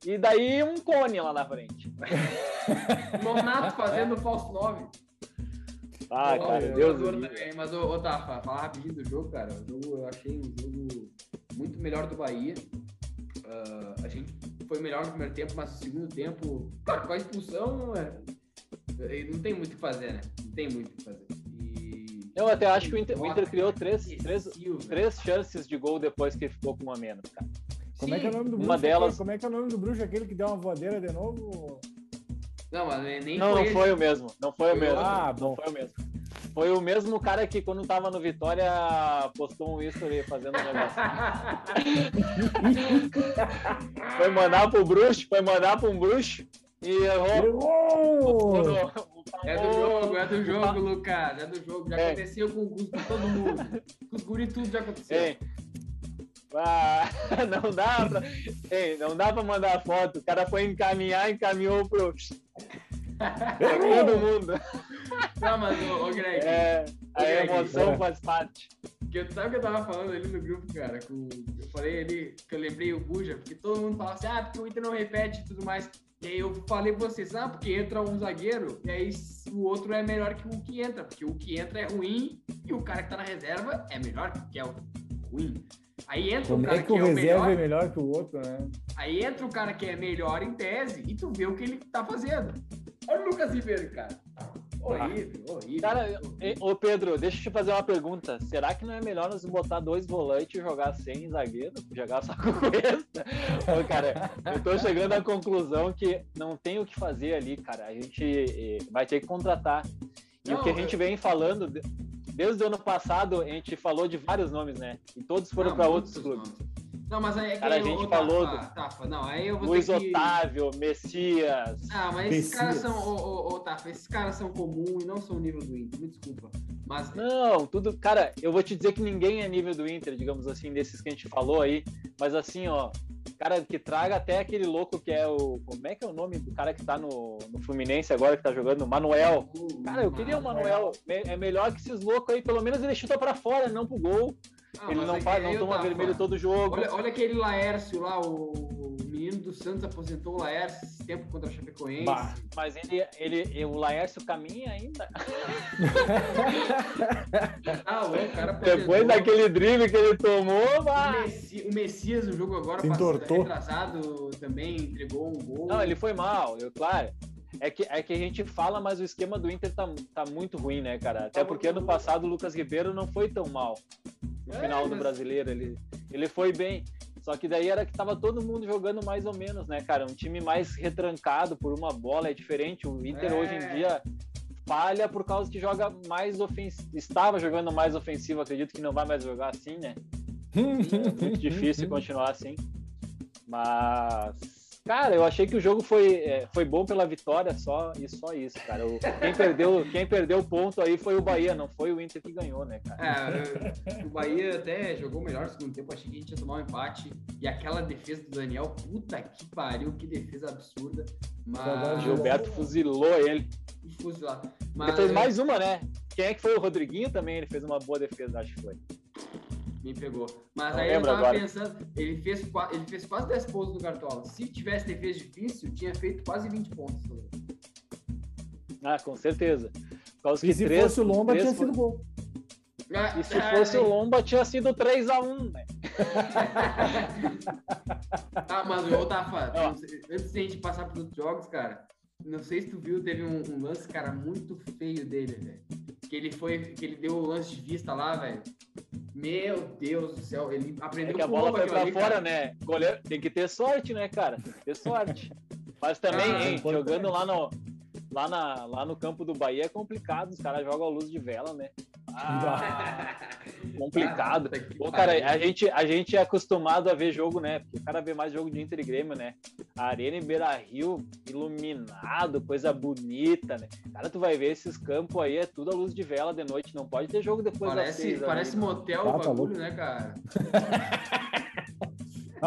[0.05, 1.91] e daí um cone lá na frente.
[3.23, 4.85] Nonato fazendo falso 9.
[6.11, 9.29] Ah, Ó, cara, o Deus do também, Mas, ô, ô Tafa, falar rapidinho do jogo,
[9.31, 9.51] cara.
[9.51, 11.09] O jogo, eu achei um jogo
[11.55, 12.53] muito melhor do Bahia.
[13.47, 14.31] Ah, a gente
[14.67, 19.39] foi melhor no primeiro tempo, mas no segundo tempo, claro, com a expulsão, é, não
[19.39, 20.21] tem muito o que fazer, né?
[20.45, 21.25] Não tem muito o que fazer.
[21.59, 22.31] E...
[22.35, 24.49] Eu até acho que o Inter, o Inter criou três, três,
[24.87, 27.49] três chances de gol depois que ficou com uma menos, cara.
[27.97, 28.81] Como é que é o nome do uma bruxo?
[28.81, 30.03] delas- aquele- Como é que é o nome do bruxo?
[30.03, 31.79] Aquele que deu uma voadeira de novo?
[32.71, 33.71] Não, mas nem Não, não esse.
[33.71, 34.27] foi o mesmo.
[34.41, 34.99] Não foi o Foi mesmo.
[34.99, 35.55] Ah, não bom.
[35.55, 35.93] foi o mesmo.
[36.55, 38.71] Foi o mesmo cara que quando tava no Vitória
[39.37, 40.95] postou um history fazendo um negócio.
[44.17, 46.47] foi mandar pro bruxo, foi mandar pra um bruxo
[46.81, 48.63] e errou.
[48.63, 48.91] Errou!
[49.43, 51.43] É do jogo, é do jogo, Lucas.
[51.43, 51.89] É do jogo.
[51.89, 52.05] Já É.
[52.07, 53.81] aconteceu com, com todo mundo.
[54.09, 55.21] Com os guri tudo já aconteceu.
[55.21, 55.37] Ei.
[56.55, 57.09] Ah,
[57.51, 58.23] não dá pra,
[58.71, 60.19] ei, não dá pra mandar foto.
[60.19, 62.13] O cara foi encaminhar, encaminhou pro
[63.17, 64.53] todo mundo.
[65.41, 67.97] Não, mas, ô, ô Greg, É, a Greg, emoção é.
[67.97, 68.69] faz parte.
[69.11, 70.99] que eu, sabe o que eu tava falando ali no grupo, cara?
[71.07, 71.29] Com,
[71.61, 74.59] eu falei ali que eu lembrei o Buja, porque todo mundo fala assim, ah, porque
[74.59, 75.89] o Inter não repete e tudo mais.
[76.21, 79.09] E aí eu falei pra vocês, ah, porque entra um zagueiro, e aí
[79.51, 82.73] o outro é melhor que o que entra, porque o que entra é ruim e
[82.73, 84.73] o cara que tá na reserva é melhor que é o
[85.31, 85.63] ruim.
[86.07, 87.91] Aí entra Como o cara é que que o é o reserva melhor, é melhor
[87.91, 88.67] que o outro, né?
[88.97, 91.77] aí entra o cara que é melhor em tese e tu vê o que ele
[91.77, 92.53] tá fazendo.
[93.07, 94.19] Olha o Lucas Ribeiro, cara.
[94.81, 95.81] Horrível, horrível.
[95.81, 96.21] Cara,
[96.59, 98.37] ô Pedro, deixa eu te fazer uma pergunta.
[98.41, 101.73] Será que não é melhor nós botar dois volantes e jogar sem zagueiro?
[101.91, 103.25] Jogar só com esta?
[103.79, 107.87] Ô, cara, eu tô chegando à conclusão que não tem o que fazer ali, cara.
[107.87, 109.83] A gente eh, vai ter que contratar.
[110.45, 111.81] E Não, o que a gente eu- vem falando, de-
[112.31, 114.99] desde o ano passado, a gente falou de vários nomes, né?
[115.17, 116.47] E todos foram para outros clubes.
[116.49, 116.74] nomes.
[117.09, 119.67] Não, mas aí é que Cara, a gente falou Tafa, Tafa, não, aí eu vou
[119.69, 120.09] Luiz ter que...
[120.09, 121.87] Otávio, Messias.
[121.91, 122.55] Ah, mas esses Messias.
[122.55, 125.77] caras são, ô, ô, ô, Tafa, esses caras são comuns e não são nível do
[125.77, 126.49] Inter, me desculpa.
[126.87, 127.97] Mas, Não, tudo.
[127.97, 131.09] Cara, eu vou te dizer que ninguém é nível do Inter, digamos assim, desses que
[131.09, 131.83] a gente falou aí.
[132.19, 132.91] Mas assim, ó,
[133.39, 135.59] cara que traga até aquele louco que é o.
[135.65, 138.43] Como é que é o nome do cara que tá no, no Fluminense agora, que
[138.43, 138.85] tá jogando?
[138.87, 139.49] Manuel.
[139.83, 140.91] Cara, eu queria o Manuel.
[141.07, 143.97] Me- É melhor que esses loucos aí, pelo menos ele chuta pra fora, não pro
[143.99, 144.37] gol.
[144.81, 146.75] Ah, ele não, é faz, não toma tava- vermelho todo jogo.
[146.75, 151.29] Olha, olha aquele Laércio lá, o, o menino do Santos aposentou o Laércio esse tempo
[151.31, 152.03] contra a Chapecoense.
[152.05, 152.33] Bah.
[152.55, 155.07] Mas ele, ele, o Laércio caminha ainda.
[157.85, 158.77] Ah, o cara aposentou.
[158.77, 161.21] Depois daquele drible que ele tomou, O, vai.
[161.23, 165.67] Messi- o Messias, no jogo agora, passado, retrasado, também entregou um gol.
[165.67, 167.09] Não, ele foi mal, eu, claro.
[167.61, 170.57] É que, é que a gente fala, mas o esquema do Inter tá, tá muito
[170.57, 171.27] ruim, né, cara?
[171.27, 173.79] Até Tá porque ano passado o Lucas Ribeiro não foi tão mal
[174.45, 175.49] no É, final do mas- brasileiro.
[175.49, 175.77] Ele,
[176.11, 176.83] ele foi bem.
[177.21, 180.03] Só que daí era que tava todo mundo jogando mais ou menos, né, cara?
[180.03, 182.87] Um time mais retrancado por uma bola, é diferente.
[182.87, 183.35] O Inter É.
[183.35, 184.01] hoje em dia
[184.67, 186.87] falha por causa que joga mais ofensivo.
[186.95, 189.95] Estava jogando mais ofensivo, acredito que não vai mais jogar assim, né?
[190.55, 190.61] É
[191.19, 192.55] muito difícil continuar assim.
[193.47, 198.07] Mas, cara, eu achei que o jogo foi, é, foi bom pela vitória só e
[198.07, 198.85] só isso, cara.
[198.85, 202.21] O- quem, perdeu, quem perdeu o ponto aí foi o Bahia, não foi o Inter
[202.21, 203.43] que ganhou, né, cara?
[203.85, 206.57] É, o Bahia até jogou melhor no segundo tempo, achei que a gente ia tomar
[206.57, 207.11] um empate.
[207.41, 211.05] E aquela defesa do Daniel, puta que pariu, que defesa absurda.
[211.45, 212.03] Mas.
[212.03, 213.47] Gilberto fuzilou ele.
[214.01, 214.41] Fuzilar.
[214.43, 215.81] Ele Mas fez mais uma, né?
[216.15, 217.37] Quem é que foi o Rodriguinho também?
[217.37, 218.75] Ele fez uma boa defesa, acho que foi.
[219.85, 220.25] Me pegou.
[220.55, 221.39] Mas Não aí eu tava agora.
[221.39, 224.25] pensando, ele fez, ele fez quase 10 pontos no Cartola.
[224.25, 227.03] Se tivesse defesa difícil, tinha feito quase 20 pontos.
[228.83, 229.71] Ah, com certeza.
[230.25, 232.03] E que se três- fosse o Lomba, três tinha sido gol.
[232.93, 235.65] Ah, E se fosse o Lomba, tinha sido 3x1, né?
[238.49, 239.51] Ah, mas o Tafa,
[240.09, 241.85] antes de a gente passar para outros jogos, cara,
[242.23, 245.61] não sei se tu viu, teve um, um lance, cara, muito feio dele, velho.
[246.09, 248.41] Que ele foi, que ele deu o lance de vista lá, velho.
[249.15, 252.21] Meu Deus do céu, ele É aprendeu que a bola foi pra ali, fora, cara.
[252.21, 252.55] né?
[252.65, 254.35] Goleiro tem que ter sorte, né, cara?
[254.41, 255.31] Tem que ter sorte.
[255.81, 257.49] Mas também, Ah, hein, jogando lá no,
[258.11, 260.31] lá, na, lá no campo do Bahia é complicado.
[260.33, 261.69] Os caras jogam a luz de vela, né?
[262.17, 263.15] Ah,
[263.77, 264.49] complicado.
[264.77, 267.59] Pô, cara, a gente, a gente é acostumado a ver jogo, né?
[267.59, 269.33] Porque o cara vê mais jogo de Inter e Grêmio, né?
[269.77, 273.67] A Arena em Beira Rio, iluminado, coisa bonita, né?
[273.93, 276.73] Cara, tu vai ver esses campos aí, é tudo a luz de vela de noite.
[276.75, 278.19] Não pode ter jogo depois das Parece, seis.
[278.21, 279.53] parece ali, motel o tá bagulho, louco.
[279.57, 280.13] né, cara?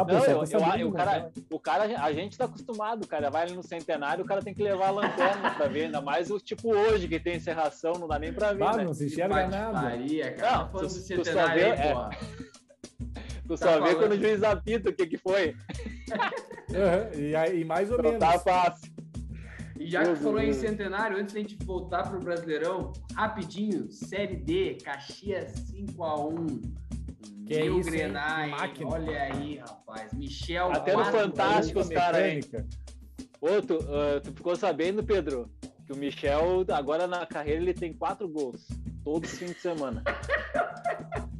[0.00, 3.30] Ah, Não, eu, tá eu- sabendo, o, cara, o cara, a gente tá acostumado, cara.
[3.30, 5.86] Vai ali no centenário, o cara tem que levar a lanterna pra ver.
[5.86, 8.84] Ainda mais o tipo hoje, que tem encerração, não dá nem pra ver, Ah, né?
[8.84, 9.72] não se enxerga nada.
[9.72, 10.52] patifaria, cara.
[10.58, 11.94] Não, Tá tu- tu só centenário vê- aí, é.
[13.48, 15.56] Tu tá só vê quando o juiz apita o que que foi.
[16.74, 18.18] Aham, E, aí- e mais ou Não menos.
[18.20, 18.92] tá fácil.
[19.78, 20.56] E já que Deus falou em Deus.
[20.56, 26.60] centenário, antes da gente voltar pro Brasileirão, rapidinho, Série D, Caxias 5x1.
[27.48, 27.90] Que Mil isso?
[27.90, 28.90] Grenai, Máquina.
[28.90, 30.12] olha aí, rapaz.
[30.12, 32.34] Michel Até no Fantástico, os caras, hein?
[32.36, 32.66] Mecânica.
[33.40, 35.50] Ô, tu, ah, tu ficou sabendo, Pedro,
[35.86, 38.68] que o Michel, agora na carreira, ele tem quatro gols.
[39.02, 40.02] Todos os fins de semana.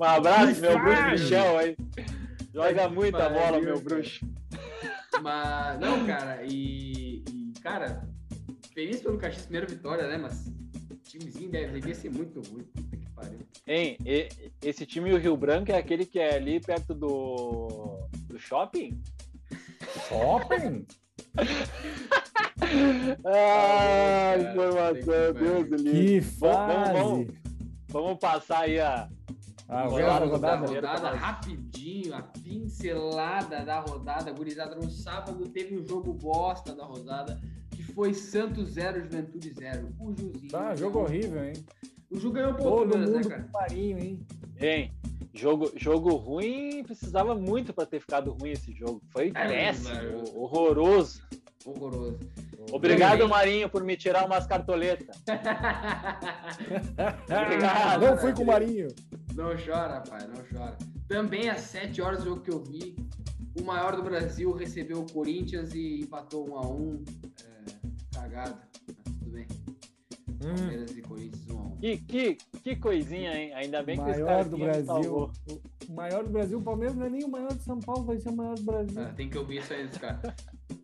[0.00, 1.76] Um abraço, meu bruxo Michel aí.
[2.54, 4.26] Joga muita bola, meu bruxo.
[5.20, 8.08] Mas, não, cara, e, e, cara,
[8.72, 10.16] feliz pelo Caxias, primeira vitória, né?
[10.16, 10.46] Mas
[10.90, 12.66] o timezinho deve, devia ser muito ruim.
[13.22, 13.38] Pariu.
[13.66, 14.28] Hein, e-
[14.62, 19.00] esse time do Rio Branco é aquele que é ali perto do, do shopping?
[20.08, 20.86] Shopping?
[23.24, 25.76] Ah, informação, Deus do.
[25.76, 26.92] Que Vamos, fase!
[26.92, 27.26] vamos,
[27.88, 29.08] Vamos passar aí a.
[29.68, 30.66] Ah, Vamos o vamos rodada?
[30.66, 30.96] rodar.
[30.96, 34.74] rodada, rapidinho, a pincelada da rodada, gurizada.
[34.74, 39.88] No sábado teve um jogo bosta da rodada, que foi Santos 0, Juventude 0.
[39.98, 40.50] O Juzinho.
[40.50, 41.54] Tá, jogo horrível, hein?
[42.12, 43.42] O Ju ganhou Todo ponturas, né, mundo cara?
[43.42, 44.26] com farinho, hein?
[44.60, 44.92] Hein,
[45.32, 49.00] jogo, jogo ruim, precisava muito para ter ficado ruim esse jogo.
[49.10, 50.22] Foi É, péssimo, mano.
[50.36, 51.22] horroroso.
[51.64, 52.18] Horroroso.
[52.70, 53.28] Obrigado.
[53.28, 55.16] Marinho, por me tirar umas cartoletas.
[57.44, 58.00] Obrigado.
[58.00, 58.88] Não fui com o Marinho.
[59.34, 60.76] Não chora, pai, não chora.
[61.08, 62.94] Também às 7 horas do jogo que eu vi,
[63.58, 67.04] o maior do Brasil recebeu o Corinthians e empatou 1 a 1
[67.44, 67.64] é,
[68.14, 69.46] Cagado, mas tudo bem.
[70.44, 73.52] Hum, Palmeiras e Corinthians 1 a 1 Que, que, que coisinha, hein?
[73.54, 74.84] Ainda bem que esse maior do Brasil.
[74.86, 75.30] salvou.
[75.88, 78.18] O maior do Brasil, o Palmeiras não é nem o maior de São Paulo, vai
[78.18, 79.00] ser o maior do Brasil.
[79.02, 80.20] Ah, tem que ouvir isso aí dos caras.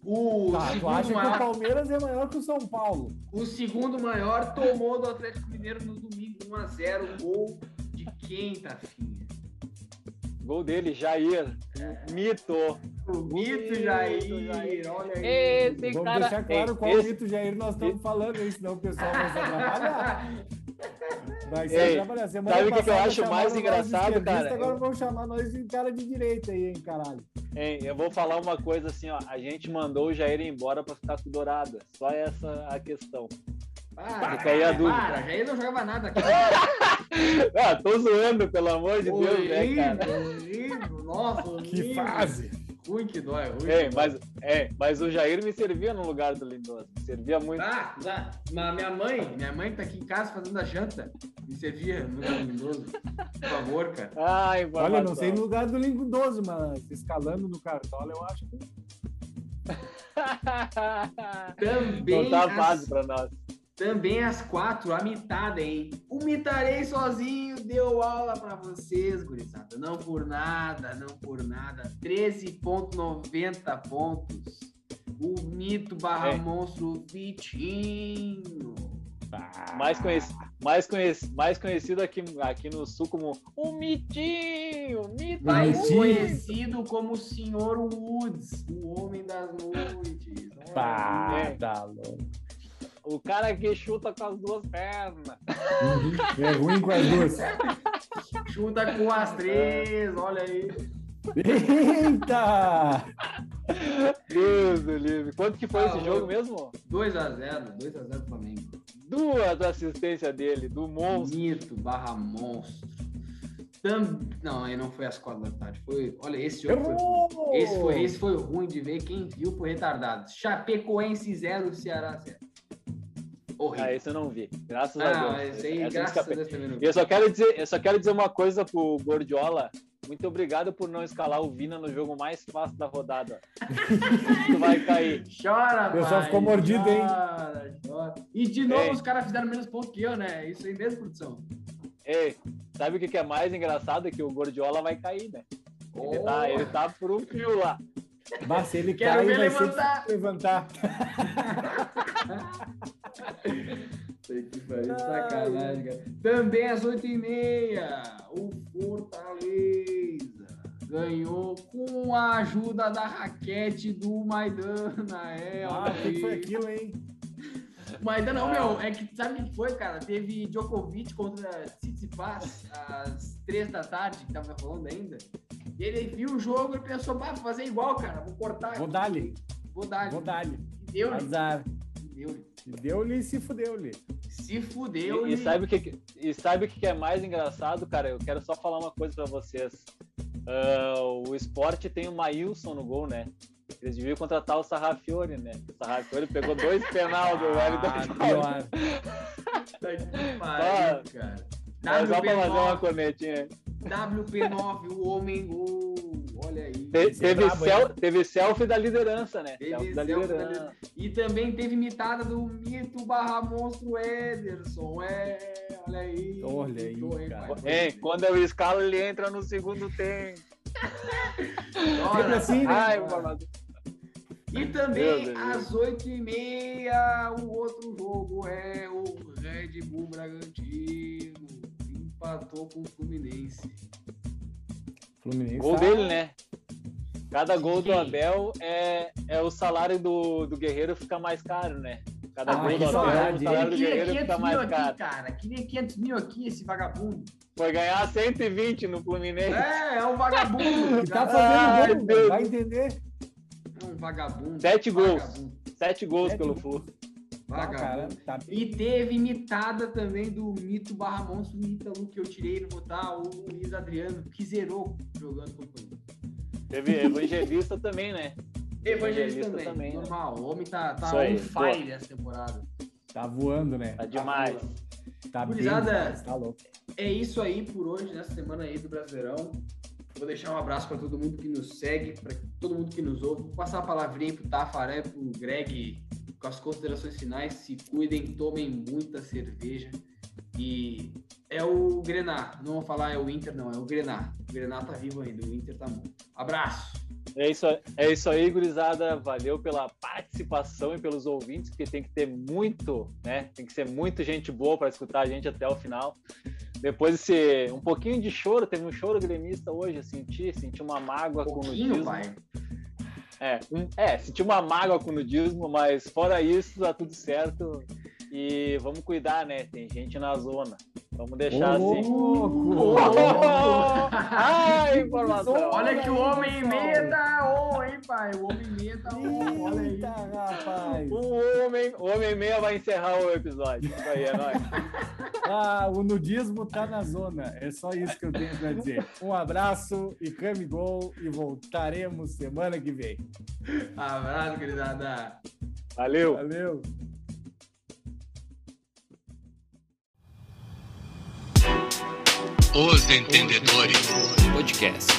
[0.05, 3.15] O, Tá, tu segundo acha que o maior, Palmeiras é maior que o São Paulo?
[3.31, 7.59] o segundo maior tomou do Atlético Mineiro no domingo 1 a 0 Gol
[7.93, 9.27] de quem, Tafinha?
[10.43, 11.59] Gol dele, Jair.
[12.11, 12.55] Mito.
[13.09, 14.93] O Mito Jair, Jair.
[14.93, 15.27] olha aí.
[15.27, 16.21] Esse Vamos cara.
[16.21, 19.39] deixar claro qual esse- mito Jair nós estamos falando aí, senão o pessoal vai se
[19.39, 20.31] atrapalhar.
[21.51, 22.29] Vai se atrapalhar.
[22.29, 24.53] Semana sabe o que que eu acho mais engraçado, cara?
[24.55, 27.25] Agora Eu- vão chamar nós de cara de direita aí, hein, caralho.
[27.57, 29.19] Hein, eu vou falar uma coisa assim, ó.
[29.27, 31.79] A gente mandou o Jair embora pra ficar com o Dourado.
[31.97, 33.27] Só essa a questão.
[33.95, 34.95] Para, Fica aí a dúvida.
[34.97, 36.21] Para, Jair não jogava nada aqui.
[37.57, 40.11] Ah, tô zoando, pelo amor de Deus, né, cara?
[40.21, 41.49] horrível, nossa, Que
[41.81, 41.95] horrível.
[41.95, 42.51] fase.
[42.89, 43.71] Ruim que dói, ruim.
[43.71, 44.09] Ei, que dói.
[44.09, 46.87] mas, é, mas o Jair me servia no lugar do Lindoso.
[46.97, 47.61] Me servia muito.
[47.61, 48.31] Tá, tá.
[48.53, 51.13] Mas minha mãe, minha mãe tá aqui em casa fazendo a janta.
[51.47, 52.85] Me servia no lugar do Lindoso.
[52.85, 54.11] Por favor, cara.
[54.17, 54.95] Ah, informação.
[54.97, 58.59] Olha, não sei no lugar do Lindoso, mas escalando no cartola, eu acho que.
[61.61, 63.31] Também, Não tá fácil pra nós.
[63.79, 65.91] Também às quatro, a mitada, hein?
[66.11, 69.79] O Mitarei sozinho deu aula pra vocês, gurizada.
[69.79, 71.85] Não por nada, não por nada.
[72.03, 74.59] 13,90 pontos.
[75.21, 76.37] O mito barra É.
[76.37, 78.75] monstro Vitinho.
[79.77, 85.03] Mais, conheci, mais, conheci, mais conhecido aqui, aqui no sul como o Mitinho.
[85.21, 87.79] Mito Mais conhecido como o Sr.
[87.79, 90.49] Woods, o homem das noites.
[90.75, 91.51] Pá, É.
[91.57, 92.17] tá louco.
[93.11, 95.39] O cara que chuta com as duas pernas.
[96.39, 97.39] É ruim com as duas.
[98.53, 100.69] Chuta com as três, olha aí.
[101.37, 103.05] Eita!
[104.29, 105.33] Deus do livre.
[105.35, 106.71] Quanto que foi Ah, esse jogo mesmo?
[106.91, 108.69] 2x0, 2x0 Flamengo.
[109.09, 111.39] Duas assistências dele, do monstro.
[111.39, 112.87] Mito barra monstro.
[113.83, 114.21] Tam...
[114.43, 115.81] Não, aí não foi às quatro da tarde.
[115.81, 116.15] Foi.
[116.21, 116.85] Olha, esse jogo
[117.33, 117.57] foi.
[117.57, 119.03] Esse foi, esse foi ruim de ver.
[119.03, 120.31] Quem viu foi retardado.
[120.31, 122.37] Chapecoense 0, Ceará 0.
[123.59, 123.85] Horrível.
[123.87, 124.49] Ah, esse eu não vi.
[124.67, 125.65] Graças Ah, a Deus.
[125.65, 126.23] aí, Essa graças a.
[126.35, 126.87] Deus também não E vi.
[126.87, 129.71] eu só quero dizer, eu só quero dizer uma coisa pro Gordiola.
[130.07, 133.41] Muito obrigado por não escalar o Vina no jogo mais fácil da rodada.
[134.47, 135.25] tu vai cair.
[135.43, 137.01] Chora, O pessoal ficou mordido, hein?
[137.07, 138.15] chora, chora.
[138.33, 138.91] E de novo Ei.
[138.93, 140.49] os caras fizeram menos ponto que eu, né?
[140.49, 141.39] Isso aí mesmo, produção.
[142.07, 142.37] Ei,
[142.75, 144.09] sabe o que é mais engraçado?
[144.09, 145.43] É que o Gordiola vai cair, né?
[145.95, 146.25] Ele, Oh.
[146.25, 147.77] tá, ele tá por um fio lá.
[148.47, 150.05] Mas se ele Quero cair, ver vai ser levantar.
[150.09, 150.67] levantar.
[154.23, 154.51] Que
[154.99, 156.05] sacanagem, cara.
[156.23, 157.81] Também às 8h30,
[158.31, 160.47] o Fortaleza
[160.87, 165.33] ganhou com a ajuda da raquete do Maidana.
[165.33, 166.93] É, Ah, olha o que foi aquilo, hein?
[168.03, 169.99] Maidana, não, meu, é que sabe o que foi, cara?
[169.99, 171.49] Teve Djokovic contra
[171.81, 175.17] Tsitsipas às 3 da tarde, que tava rolando ainda.
[175.79, 178.21] Ele viu o jogo e pensou, vou fazer igual, cara.
[178.21, 178.77] Vou cortar.
[178.77, 179.35] Vou dar-lhe.
[179.75, 180.11] Vou dar.
[180.11, 180.59] Vou dar-lhe.
[180.89, 181.17] E deu-lhe.
[181.17, 181.65] Azar.
[182.19, 182.45] Deu-lhe.
[182.67, 183.93] Deu-lhe e se fudeu-lhe.
[184.29, 185.27] Se fudeu.
[185.27, 188.09] E, e sabe o que, e sabe o que é mais engraçado, cara?
[188.09, 189.85] Eu quero só falar uma coisa pra vocês.
[190.45, 193.29] Ah, o esporte tem o Maílson no gol, né?
[193.81, 195.53] Eles deviam contratar o Sarrafiore, né?
[195.69, 197.87] O Sarrafiore pegou dois penal do Wellington.
[197.87, 198.69] Ah, pior.
[199.81, 201.47] Tá que pariu, cara.
[201.85, 203.49] Mas só pra fazer uma WP9, cornetinha.
[203.85, 205.95] WP9, o homem gol.
[206.45, 206.73] Olha aí.
[206.73, 209.57] Te- é teve, brabo, teve selfie da liderança, né?
[209.57, 210.77] Teve selfie da selfie da liderança.
[210.97, 215.03] E também teve imitada do mito barra monstro Ederson.
[215.03, 215.39] É,
[215.87, 216.41] olha aí.
[216.45, 217.55] Olha aí, cara.
[217.55, 217.87] pai?
[217.87, 220.41] Hein, quando eu escalo, ele entra no segundo tempo.
[221.73, 222.73] Sempre assim, né?
[222.73, 223.01] Ai.
[224.53, 229.05] E também às 8h30, o outro jogo é o
[229.41, 231.35] Red Bull Bragantino.
[231.91, 233.69] Empatou com o Fluminense.
[235.31, 235.59] Fluminense.
[235.59, 236.31] Gol tá- dele, né?
[237.31, 237.93] Cada gol do.
[237.93, 242.01] Abel é, é o salário do, do Guerreiro fica mais caro, né?
[242.35, 244.97] Cada Ah, gol do Abel, o salário do Guerreiro 500 fica mais aqui, caro.
[244.97, 245.33] cara.
[245.33, 247.25] Queria 500 mil aqui, esse vagabundo.
[247.57, 249.53] Foi ganhar 120 no Fluminense.
[249.53, 251.05] É, é um vagabundo.
[251.11, 252.99] Tá fazendo gol, vai entender.
[253.83, 254.61] É um vagabundo.
[254.61, 255.21] Sete gols.
[255.23, 255.53] Vagabundo.
[255.77, 256.83] Sete gols Sete pelo gols.
[257.51, 258.17] Ah, cara, Vagabundo.
[258.17, 258.59] tá bem.
[258.59, 263.23] E teve imitada também do mito barra monstro Ítalo que eu tirei no botar, o
[263.51, 266.01] Luiz Adriano, que zerou jogando com o Corinthians.
[266.69, 268.35] Teve evangelista também, né?
[268.85, 269.97] Evangelista Evangelista também, também, né?
[269.97, 270.39] normal.
[270.39, 272.63] O homem tá, tá on fire essa temporada.
[273.13, 273.95] Tá voando, né?
[273.95, 274.57] Tá demais.
[275.33, 275.91] Tá bem Gurizada.
[275.91, 276.59] demais, tá louco.
[276.97, 279.51] É isso aí por hoje, nessa semana aí do Brasileirão.
[280.19, 283.23] Vou deixar um abraço para todo mundo que nos segue, para todo mundo que nos
[283.23, 283.43] ouve.
[283.43, 286.03] Vou passar a palavrinha pro Tafaré, pro Greg,
[286.41, 287.55] com as considerações finais.
[287.55, 289.91] Se cuidem, tomem muita cerveja.
[290.59, 291.13] E
[291.49, 294.35] é o Grenar, não vou falar é o Inter, não, é o Grenar.
[294.49, 296.11] O Grenar tá vivo ainda, o Inter tá morto.
[296.35, 296.99] Abraço!
[297.37, 299.17] É isso, aí- é isso aí, gurizada.
[299.17, 303.51] Valeu pela participação e pelos ouvintes, porque tem que ter muito, né?
[303.55, 306.17] Tem que ser muito gente boa para escutar a gente até o final.
[306.81, 310.99] Depois desse um pouquinho de choro, teve um choro gremista hoje, eu senti, senti uma
[310.99, 312.05] mágoa Um com o nudismo.
[312.05, 312.35] pai.
[313.41, 313.61] É,
[313.97, 317.83] é, senti uma mágoa com o nudismo, mas fora isso, tá tudo certo.
[318.33, 319.65] E vamos cuidar, né?
[319.65, 320.77] Tem gente na zona.
[321.19, 322.09] Vamos deixar Ô, assim.
[322.13, 322.97] louco!
[324.15, 325.53] Ai, informação.
[325.73, 328.31] Olha que o homem meia tá on, hein, pai?
[328.37, 329.95] O homem meia tá on, olha aí.
[329.95, 331.11] Eita, rapaz!
[331.11, 333.91] O homem, o homem meia vai encerrar o episódio.
[333.91, 334.59] Isso aí, é nóis.
[335.51, 337.57] Ah, o nudismo tá na zona.
[337.59, 339.03] É só isso que eu tenho pra dizer.
[339.23, 343.17] Um abraço e came gol e voltaremos semana que vem.
[343.97, 345.39] Abraço, queridada.
[345.97, 346.35] Valeu.
[346.35, 346.83] Valeu!
[352.79, 353.99] Os Entendedores
[354.53, 355.13] Podcast.